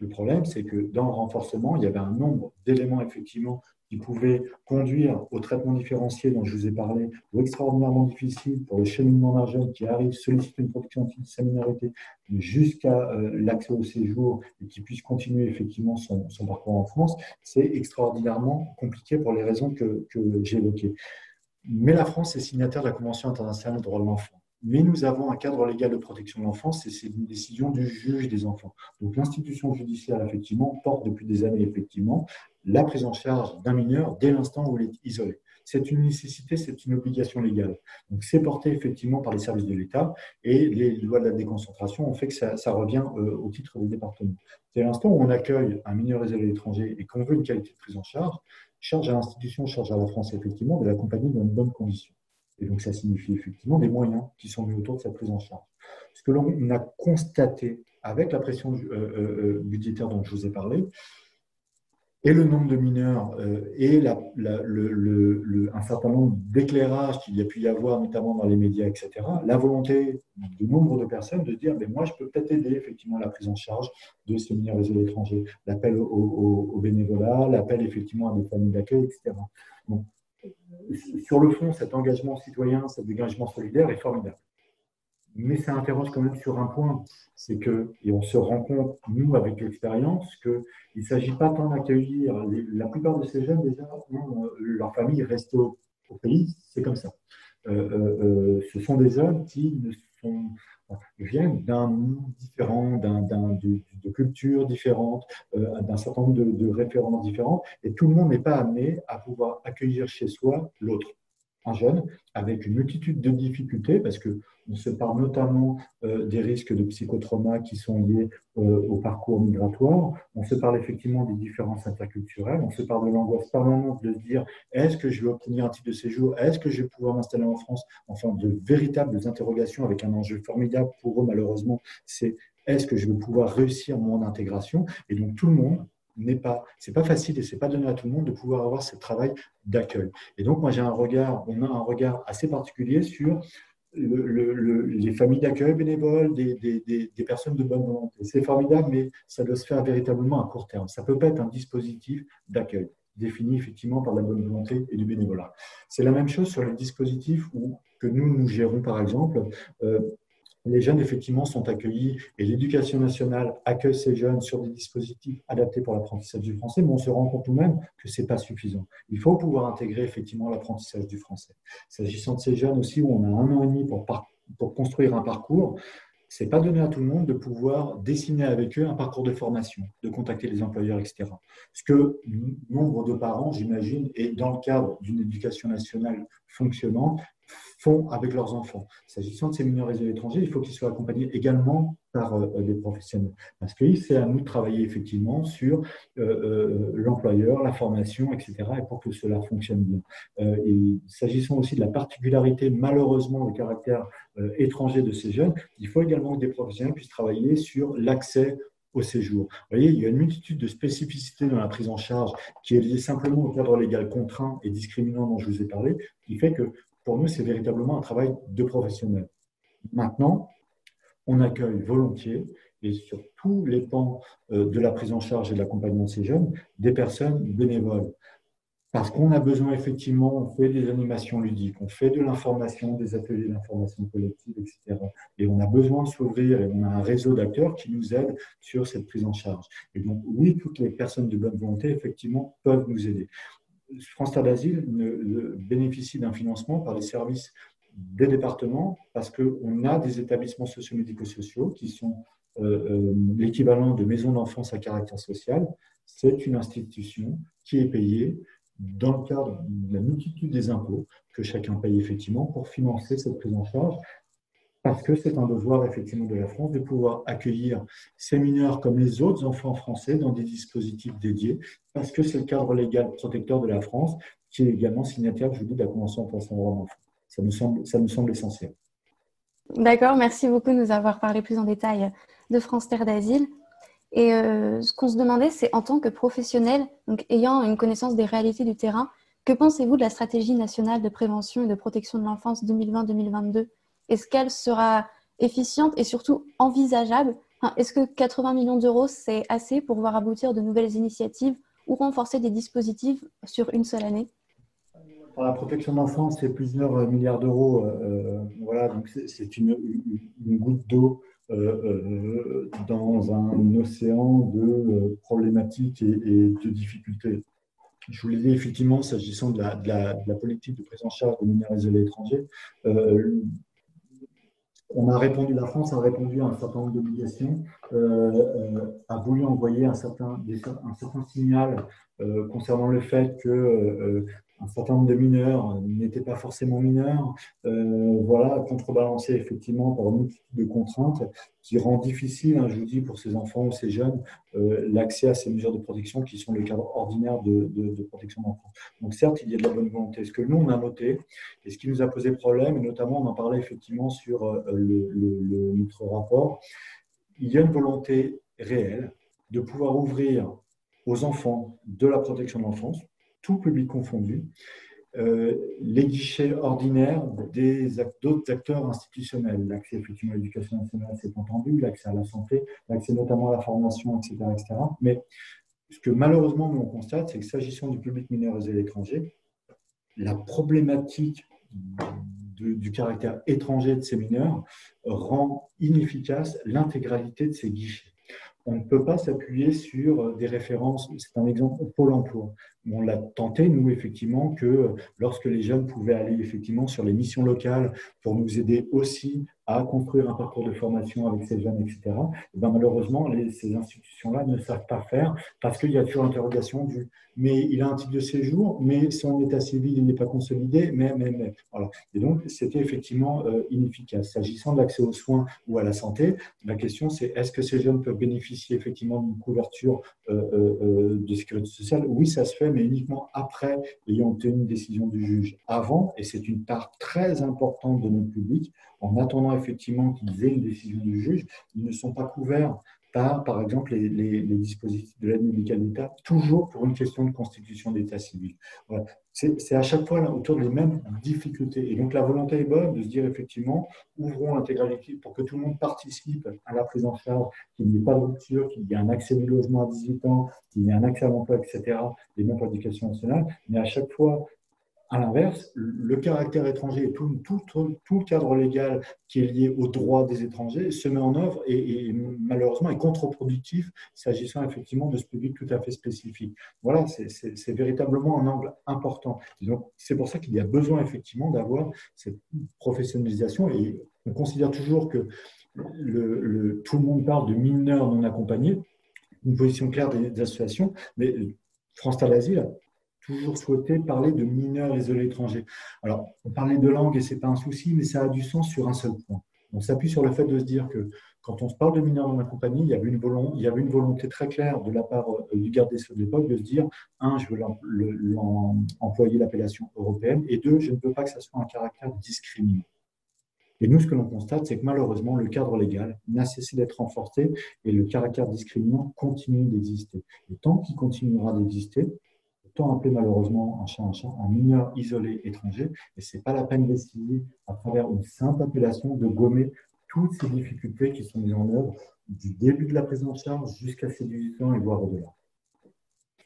[0.00, 3.98] Le problème, c'est que dans le renforcement, il y avait un nombre d'éléments effectivement qui
[3.98, 8.86] pouvait conduire au traitement différencié dont je vous ai parlé, ou extraordinairement difficile pour le
[8.86, 11.92] cheminement d'un qui arrive, sollicite une protection de sa minorité
[12.30, 17.66] jusqu'à euh, l'accès au séjour et qui puisse continuer effectivement son, parcours en France, c'est
[17.66, 20.94] extraordinairement compliqué pour les raisons que, que j'ai évoquées.
[21.68, 24.41] Mais la France est signataire de la Convention internationale des droits de l'enfant.
[24.62, 27.86] Mais nous avons un cadre légal de protection de l'enfance et c'est une décision du
[27.86, 28.74] juge des enfants.
[29.00, 32.26] Donc l'institution judiciaire, effectivement, porte depuis des années, effectivement,
[32.64, 35.40] la prise en charge d'un mineur dès l'instant où il est isolé.
[35.64, 37.76] C'est une nécessité, c'est une obligation légale.
[38.10, 42.08] Donc c'est porté effectivement par les services de l'État et les lois de la déconcentration
[42.08, 44.34] ont fait que ça, revient euh, au titre des départements.
[44.74, 47.76] Dès l'instant où on accueille un mineur isolé étranger et qu'on veut une qualité de
[47.76, 48.36] prise en charge,
[48.80, 52.14] charge à l'institution, charge à la France effectivement de l'accompagner dans de bonnes conditions.
[52.62, 55.40] Et donc, ça signifie effectivement des moyens qui sont mis autour de cette prise en
[55.40, 55.64] charge.
[56.14, 60.46] Ce que l'on a constaté avec la pression euh, euh, euh, budgétaire dont je vous
[60.46, 60.86] ai parlé,
[62.24, 63.36] et le nombre de mineurs
[63.76, 68.86] et un certain nombre d'éclairages qu'il y a pu y avoir, notamment dans les médias,
[68.86, 69.10] etc.,
[69.44, 73.16] la volonté de nombre de personnes de dire mais moi, je peux peut-être aider effectivement
[73.16, 73.90] à la prise en charge
[74.28, 79.34] de ces mineurs isolés étrangers, l'appel au, bénévolat, l'appel effectivement à des familles d'accueil, etc
[81.24, 84.38] sur le fond, cet engagement citoyen, cet engagement solidaire est formidable.
[85.34, 88.98] Mais ça interroge quand même sur un point, c'est que, et on se rend compte,
[89.08, 90.62] nous, avec l'expérience, qu'il
[90.96, 92.34] ne s'agit pas tant d'accueillir,
[92.72, 93.88] la plupart de ces jeunes, déjà,
[94.60, 95.78] leur famille reste au,
[96.20, 97.10] pays, c'est comme ça.
[97.66, 100.50] Euh, euh, euh, ce sont des hommes qui ne sont
[101.18, 105.24] viennent d'un monde différent, de, cultures différentes,
[105.54, 109.00] euh, d'un certain nombre de, de références différentes, et tout le monde n'est pas amené
[109.08, 111.08] à pouvoir accueillir chez soi l'autre
[111.64, 116.74] un jeune avec une multitude de difficultés, parce qu'on se parle notamment euh, des risques
[116.74, 121.86] de psychotrauma qui sont liés euh, au parcours migratoire, on se parle effectivement des différences
[121.86, 125.64] interculturelles, on se parle de l'angoisse permanente de se dire est-ce que je vais obtenir
[125.66, 129.26] un titre de séjour, est-ce que je vais pouvoir m'installer en France, enfin de véritables
[129.26, 130.90] interrogations avec un enjeu formidable.
[131.00, 134.86] Pour eux malheureusement, c'est est-ce que je vais pouvoir réussir mon intégration?
[135.08, 137.94] Et donc tout le monde n'est pas, c'est pas facile et c'est pas donné à
[137.94, 139.32] tout le monde de pouvoir avoir ce travail
[139.64, 140.10] d'accueil.
[140.38, 143.40] Et donc moi j'ai un regard, on a un regard assez particulier sur
[143.94, 148.16] les familles d'accueil bénévoles, des, personnes de bonne volonté.
[148.22, 150.88] C'est formidable, mais ça doit se faire véritablement à court terme.
[150.88, 155.04] Ça peut pas être un dispositif d'accueil défini effectivement par la bonne volonté et du
[155.04, 155.52] bénévolat.
[155.88, 159.42] C'est la même chose sur les dispositifs où, que nous, nous gérons par exemple.
[159.82, 160.00] Euh,
[160.64, 165.80] les jeunes, effectivement, sont accueillis et l'éducation nationale accueille ces jeunes sur des dispositifs adaptés
[165.80, 168.86] pour l'apprentissage du français, mais on se rend compte nous-mêmes que ce n'est pas suffisant.
[169.08, 171.54] Il faut pouvoir intégrer effectivement l'apprentissage du français.
[171.88, 174.06] S'agissant de ces jeunes aussi, où on a un an et demi pour,
[174.58, 175.78] pour construire un parcours,
[176.34, 179.32] c'est pas donné à tout le monde de pouvoir dessiner avec eux un parcours de
[179.34, 181.24] formation, de contacter les employeurs, etc.
[181.74, 182.20] Ce que
[182.70, 187.16] nombre de parents, j'imagine, et dans le cadre d'une éducation nationale fonctionnant,
[187.78, 188.86] font avec leurs enfants.
[189.06, 193.32] S'agissant de ces mineurs étrangers, il faut qu'ils soient accompagnés également par euh, des professionnels.
[193.58, 195.82] Parce que c'est à nous de travailler effectivement sur
[196.18, 198.54] euh, euh, l'employeur, la formation, etc.
[198.78, 200.00] et pour que cela fonctionne bien.
[201.08, 204.06] s'agissant aussi de la particularité, malheureusement, du caractère
[204.58, 208.56] étranger de ces jeunes, il faut également que des professionnels puissent travailler sur l'accès
[208.94, 209.44] au séjour.
[209.44, 212.76] Vous voyez, il y a une multitude de spécificités dans la prise en charge qui
[212.76, 216.36] est liée simplement au cadre légal contraint et discriminant dont je vous ai parlé, qui
[216.36, 216.72] fait que
[217.04, 219.28] pour nous, c'est véritablement un travail de professionnel.
[219.92, 220.48] Maintenant,
[221.26, 222.44] on accueille volontiers,
[222.82, 226.08] et sur tous les pans euh, de la prise en charge et de l'accompagnement de
[226.08, 228.12] ces jeunes, des personnes bénévoles.
[228.92, 233.14] Parce qu'on a besoin, effectivement, on fait des animations ludiques, on fait de l'information, des
[233.14, 234.98] ateliers d'information collective, etc.
[235.38, 238.36] Et on a besoin de s'ouvrir et on a un réseau d'acteurs qui nous aident
[238.60, 239.64] sur cette prise en charge.
[239.94, 243.28] Et donc, oui, toutes les personnes de bonne volonté, effectivement, peuvent nous aider.
[244.14, 244.84] France Terre d'Asile
[245.58, 247.52] bénéficie d'un financement par les services
[247.96, 252.14] des départements parce qu'on a des établissements socio-médico-sociaux qui sont
[252.60, 255.66] euh, euh, l'équivalent de maisons d'enfance à caractère social.
[256.04, 258.38] C'est une institution qui est payée
[258.78, 263.38] dans le cadre de la multitude des impôts que chacun paye effectivement pour financer cette
[263.38, 263.96] prise en charge
[264.82, 267.84] parce que c'est un devoir effectivement de la France de pouvoir accueillir
[268.16, 271.60] ces mineurs comme les autres enfants français dans des dispositifs dédiés,
[271.92, 274.16] parce que c'est le cadre légal protecteur de la France
[274.50, 276.86] qui est également signataire, je vous dis, de la Convention pour d'enfant.
[277.28, 278.74] Ça me semble, ça me semble essentiel.
[279.76, 282.12] D'accord, merci beaucoup de nous avoir parlé plus en détail
[282.50, 283.46] de France Terre d'Asile.
[284.12, 288.14] Et euh, ce qu'on se demandait, c'est en tant que professionnel, donc ayant une connaissance
[288.14, 289.10] des réalités du terrain,
[289.44, 293.66] que pensez-vous de la stratégie nationale de prévention et de protection de l'enfance 2020-2022
[294.08, 295.06] est-ce qu'elle sera
[295.38, 297.34] efficiente et surtout envisageable?
[297.76, 301.54] Est-ce que 80 millions d'euros, c'est assez pour voir aboutir de nouvelles initiatives
[301.86, 304.28] ou renforcer des dispositifs sur une seule année?
[305.34, 307.86] Pour la protection de l'enfance, c'est plusieurs milliards d'euros.
[307.86, 309.78] Euh, euh, voilà, donc c'est une,
[310.44, 317.44] goutte d'eau dans un océan de problématiques et, de difficultés.
[318.08, 321.74] Je vous l'ai dit, effectivement, s'agissant de la, politique de prise en charge des mineurs
[321.74, 322.46] isolés étrangers,
[324.94, 329.86] on a répondu, la France a répondu à un certain nombre d'obligations, a voulu envoyer
[329.86, 330.42] un certain
[331.28, 331.86] signal
[332.50, 334.26] concernant le fait que
[334.62, 340.28] un certain nombre de mineurs n'étaient pas forcément mineurs, euh, voilà, contrebalancé effectivement par une
[340.52, 341.22] de contraintes
[341.62, 344.22] qui rend difficile, hein, je vous dis, pour ces enfants ou ces jeunes,
[344.54, 348.72] euh, l'accès à ces mesures de protection qui sont le cadre ordinaire de, protection d'enfants.
[349.00, 350.24] Donc certes, il y a de la bonne volonté.
[350.24, 351.20] Ce que nous, on a noté,
[351.64, 354.62] et ce qui nous a posé problème, et notamment on en parlait effectivement sur euh,
[354.72, 356.60] le, notre rapport,
[357.38, 359.12] il y a une volonté réelle
[359.50, 360.56] de pouvoir ouvrir
[361.06, 362.98] aux enfants de la protection de l'enfance,
[363.42, 364.44] tout public confondu,
[365.18, 367.22] euh, les guichets ordinaires
[368.22, 369.66] d'autres acteurs institutionnels.
[369.68, 373.60] L'accès effectivement à l'éducation nationale, c'est entendu, l'accès à la santé, l'accès notamment à la
[373.60, 374.74] formation, etc., etc.
[375.02, 375.22] Mais
[375.90, 379.34] ce que malheureusement nous on constate, c'est que s'agissant du public mineur et l'étranger,
[380.16, 381.44] la problématique
[382.58, 384.64] du caractère étranger de ces mineurs
[385.04, 388.12] rend inefficace l'intégralité de ces guichets
[388.64, 391.10] on ne peut pas s'appuyer sur des références.
[391.18, 392.54] C'est un exemple Pôle emploi.
[392.90, 397.42] On l'a tenté, nous, effectivement, que lorsque les jeunes pouvaient aller effectivement sur les missions
[397.42, 397.92] locales
[398.22, 402.16] pour nous aider aussi à construire un parcours de formation avec ces jeunes, etc.,
[402.54, 406.84] et ben, malheureusement, ces institutions-là ne savent pas faire parce qu'il y a toujours l'interrogation
[406.84, 410.26] du mais il a un titre de séjour, mais son état civil il n'est pas
[410.26, 411.54] consolidé, mais, mais, mais.
[411.72, 411.90] Voilà.
[412.14, 414.32] Et donc, c'était effectivement euh, inefficace.
[414.32, 417.80] S'agissant de l'accès aux soins ou à la santé, la question c'est est-ce que ces
[417.80, 422.04] jeunes peuvent bénéficier effectivement d'une couverture euh, euh, de sécurité sociale?
[422.06, 423.76] Oui, ça se fait, mais uniquement après
[424.08, 425.58] ayant obtenu une décision du juge.
[425.66, 430.54] Avant, et c'est une part très importante de notre public, en attendant effectivement qu'ils aient
[430.54, 432.78] une décision du juge, ils ne sont pas couverts
[433.12, 437.92] par, par exemple, les, dispositifs de l'aide médicale d'État, toujours pour une question de constitution
[437.92, 438.56] d'État civil.
[439.32, 441.90] C'est à chaque fois autour des mêmes difficultés.
[441.90, 445.56] Et donc, la volonté est bonne de se dire, effectivement, ouvrons l'intégralité pour que tout
[445.56, 447.46] le monde participe à la prise en charge,
[447.76, 450.24] qu'il n'y ait pas de rupture, qu'il y ait un accès au logement à 18
[450.26, 451.98] ans, qu'il y ait un accès à l'emploi, etc.,
[452.36, 453.46] des mêmes pour l'éducation nationale.
[453.68, 454.46] Mais à chaque fois,
[455.12, 460.24] à l'inverse, le caractère étranger et tout, le cadre légal qui est lié aux droits
[460.24, 465.54] des étrangers se met en œuvre et, malheureusement est contre-productif s'agissant effectivement de ce public
[465.54, 466.56] tout à fait spécifique.
[466.82, 469.38] Voilà, c'est véritablement un angle important.
[469.98, 472.38] C'est pour ça qu'il y a besoin effectivement d'avoir cette
[472.78, 475.28] professionnalisation et on considère toujours que
[475.74, 478.80] tout le monde parle de mineurs non accompagnés,
[479.44, 481.34] une position claire des, associations, mais
[481.96, 482.66] France Talazil
[483.26, 485.64] toujours souhaité parler de mineurs isolés étrangers.
[486.02, 488.42] Alors, on parlait de langue et ce n'est pas un souci, mais ça a du
[488.42, 489.42] sens sur un seul point.
[489.72, 492.28] On s'appuie sur le fait de se dire que quand on se parle de mineurs
[492.28, 494.80] dans la compagnie, il y avait une, volonté, il y avait une volonté très claire
[494.80, 496.88] de la part euh, du garde des Sceaux de l'époque de se dire
[497.20, 497.60] un, je veux
[499.00, 502.84] employer l'appellation européenne, et deux, je ne veux pas que ça soit un caractère discriminant.
[503.80, 506.98] Et nous, ce que l'on constate, c'est que malheureusement, le cadre légal n'a cessé d'être
[506.98, 507.52] renforcé
[507.84, 510.22] et le caractère discriminant continue d'exister.
[510.52, 512.06] Et tant qu'il continuera d'exister,
[512.74, 516.52] tant appelé malheureusement un chat un chat, un mineur isolé étranger, et ce n'est pas
[516.52, 519.72] la peine d'essayer, à travers une simple appellation, de gommer
[520.08, 521.94] toutes ces difficultés qui sont mises en œuvre
[522.28, 525.28] du début de la prise en charge jusqu'à ses 18 ans et voire au-delà.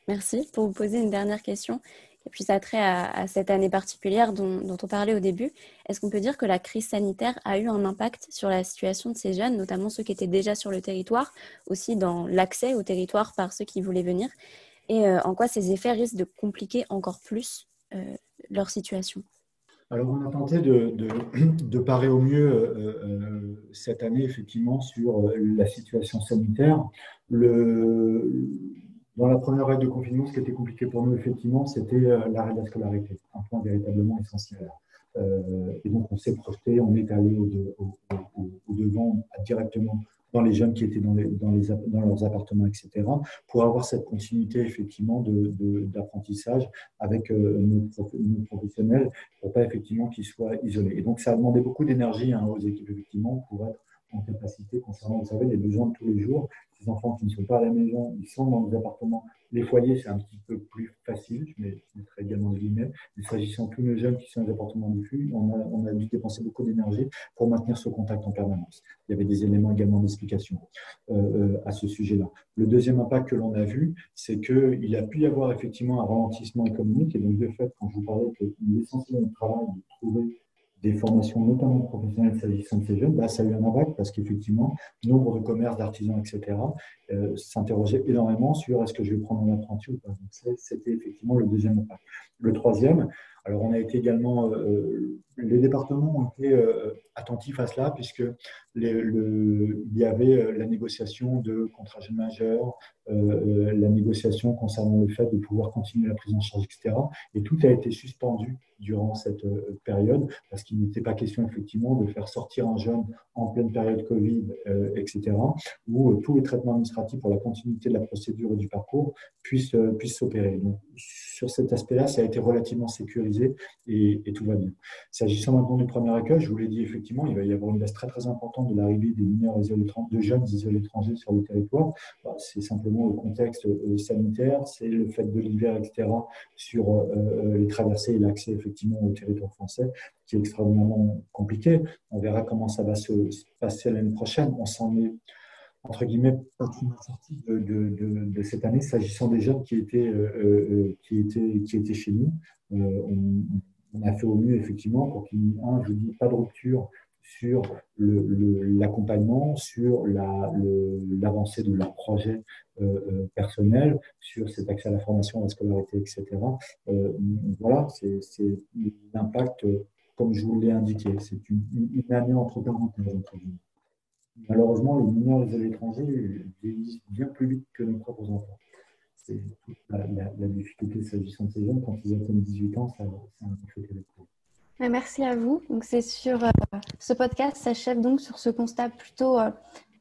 [0.08, 0.48] Merci.
[0.52, 1.80] Pour vous poser une dernière question,
[2.26, 5.52] et puis ça trait à, cette année particulière dont, dont on parlait au début,
[5.88, 9.10] est-ce qu'on peut dire que la crise sanitaire a eu un impact sur la situation
[9.10, 11.32] de ces jeunes, notamment ceux qui étaient déjà sur le territoire,
[11.68, 14.28] aussi dans l'accès au territoire par ceux qui voulaient venir?
[14.88, 18.14] Et euh, en quoi ces effets risquent de compliquer encore plus euh,
[18.50, 19.22] leur situation?
[19.90, 26.20] Alors, on a tenté de, parer au mieux euh, cette année, effectivement, sur la situation
[26.20, 26.84] sanitaire.
[27.30, 32.52] Dans la première vague de confinement, ce qui était compliqué pour nous, effectivement, c'était l'arrêt
[32.52, 34.68] de la scolarité, un point véritablement essentiel.
[35.84, 37.48] Et donc, on s'est projeté, on est allé au,
[38.68, 40.00] devant directement
[40.32, 42.90] dans les jeunes qui étaient dans, leurs appartements, etc.,
[43.48, 47.88] pour avoir cette continuité effectivement d'apprentissage de, avec euh, nos,
[48.46, 49.08] professionnels,
[49.40, 50.96] pour pas effectivement qu'ils soient isolés.
[50.98, 53.80] Et donc ça a demandé beaucoup d'énergie hein, aux équipes effectivement pour être
[54.12, 56.48] en capacité concernant, vous savez, les besoins de tous les jours.
[56.78, 59.24] Ces enfants qui ne sont pas à la maison, ils sont dans des appartements.
[59.52, 61.62] Les foyers, c'est un petit peu plus facile, je
[61.94, 62.90] mettrai également des guillemets.
[63.16, 65.92] Mais s'agissant de tous nos jeunes qui sont dans des appartements diffus, on on a
[65.92, 68.82] dû dépenser beaucoup d'énergie pour maintenir ce contact en permanence.
[69.08, 70.58] Il y avait des éléments également d'explication
[71.10, 72.28] euh, euh, à ce sujet-là.
[72.56, 76.06] Le deuxième impact que l'on a vu, c'est qu'il a pu y avoir effectivement un
[76.06, 77.14] ralentissement économique.
[77.14, 80.40] Et donc, de fait, quand je vous parlais que l'essentiel du travail de trouver
[80.86, 84.10] des formations, notamment professionnelles s'agissant de ces jeunes, bah, ça a eu un impact parce
[84.10, 86.56] qu'effectivement, nombre de commerces, d'artisans, etc.,
[87.12, 90.14] euh, s'interrogeaient énormément sur est-ce que je vais prendre un apprenti ou pas.
[90.56, 92.02] C'était effectivement le deuxième impact.
[92.40, 93.08] Le troisième,
[93.46, 94.50] Alors, on a été également,
[95.36, 96.54] les départements ont été
[97.14, 98.24] attentifs à cela, puisque
[98.74, 102.74] il y avait la négociation de contrats jeunes majeurs,
[103.08, 106.94] la négociation concernant le fait de pouvoir continuer la prise en charge, etc.
[107.34, 111.94] Et tout a été suspendu durant cette euh, période, parce qu'il n'était pas question effectivement
[111.94, 115.32] de faire sortir un jeune en pleine période Covid, euh, etc.,
[115.88, 119.14] où euh, tous les traitements administratifs pour la continuité de la procédure et du parcours
[119.42, 120.58] puissent puissent s'opérer.
[120.58, 123.35] Donc, sur cet aspect-là, ça a été relativement sécurisé
[123.86, 124.70] et, tout va bien.
[125.10, 127.78] S'agissant maintenant du premier accueil, je vous l'ai dit effectivement, il va y avoir une
[127.78, 131.42] baisse très très importante de l'arrivée des mineurs isolés, de jeunes isolés étrangers sur le
[131.42, 131.92] territoire.
[132.24, 133.66] Bah, c'est simplement le contexte
[133.98, 136.08] sanitaire, c'est le fait de l'hiver, etc.,
[136.56, 137.06] sur
[137.54, 139.90] les traversées et l'accès effectivement au territoire français,
[140.26, 141.80] qui est extrêmement compliqué.
[142.10, 143.12] On verra comment ça va se
[143.60, 144.54] passer l'année prochaine.
[144.58, 145.12] On s'en est
[145.88, 146.86] entre guillemets sorti
[147.46, 147.94] de, de,
[148.26, 152.12] de, cette année s'agissant des jeunes qui étaient, euh, euh, qui étaient, qui étaient chez
[152.12, 152.32] nous.
[152.72, 153.02] Euh,
[153.94, 156.90] on, a fait au mieux effectivement pour qu'il n'y ait, je dis, pas de rupture
[157.22, 157.62] sur
[157.98, 162.42] l'accompagnement, sur l'avancée de leur projet
[162.80, 166.24] euh, euh, personnel, sur cet accès à la formation, à la scolarité, etc.
[166.88, 167.12] Euh,
[167.58, 168.20] voilà, c'est
[169.14, 169.66] l'impact,
[170.14, 173.16] comme je vous l'ai indiqué, c'est une, année entre parenthèses.
[174.48, 178.58] Malheureusement, les mineurs et les étrangers vieillissent bien plus vite que nos propres enfants.
[179.16, 179.40] C'est
[179.90, 181.82] la, la, difficulté s'agissant de ces jeunes.
[181.84, 183.88] Quand ils atteignent 18 ans, a un effet
[184.78, 185.62] Merci à vous.
[185.70, 186.50] Donc, c'est sur euh,
[187.00, 189.50] ce podcast s'achève donc sur ce constat plutôt euh,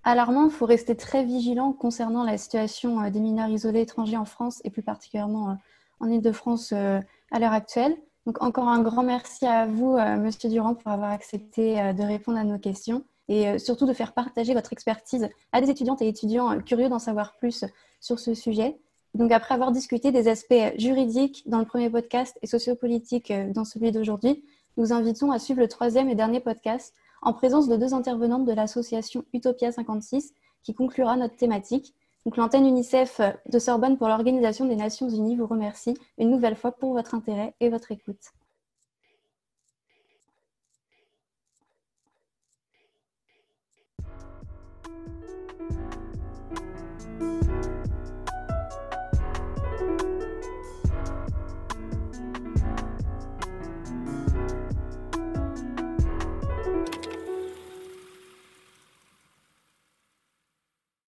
[0.04, 0.46] alarmant.
[0.46, 4.62] Il faut rester très vigilant concernant la situation euh, des mineurs isolés étrangers en France
[4.64, 5.58] et plus particulièrement
[6.02, 7.96] en Ile-de-France à l'heure actuelle.
[8.26, 12.44] Donc, encore un grand merci à vous, Monsieur Durand, pour avoir accepté de répondre à
[12.44, 16.90] nos questions et surtout de faire partager votre expertise à des étudiantes et étudiants curieux
[16.90, 17.66] d'en savoir plus
[18.00, 18.78] sur ce sujet.
[19.16, 23.92] Donc, après avoir discuté des aspects juridiques dans le premier podcast et sociopolitiques dans celui
[23.92, 24.44] d'aujourd'hui,
[24.78, 28.52] nous invitons à suivre le troisième et dernier podcast en présence de deux intervenantes de
[28.52, 31.94] l'association Utopia 56 qui conclura notre thématique.
[32.26, 36.72] Donc l'antenne UNICEF de Sorbonne pour l'Organisation des Nations Unies vous remercie une nouvelle fois
[36.72, 38.34] pour votre intérêt et votre écoute.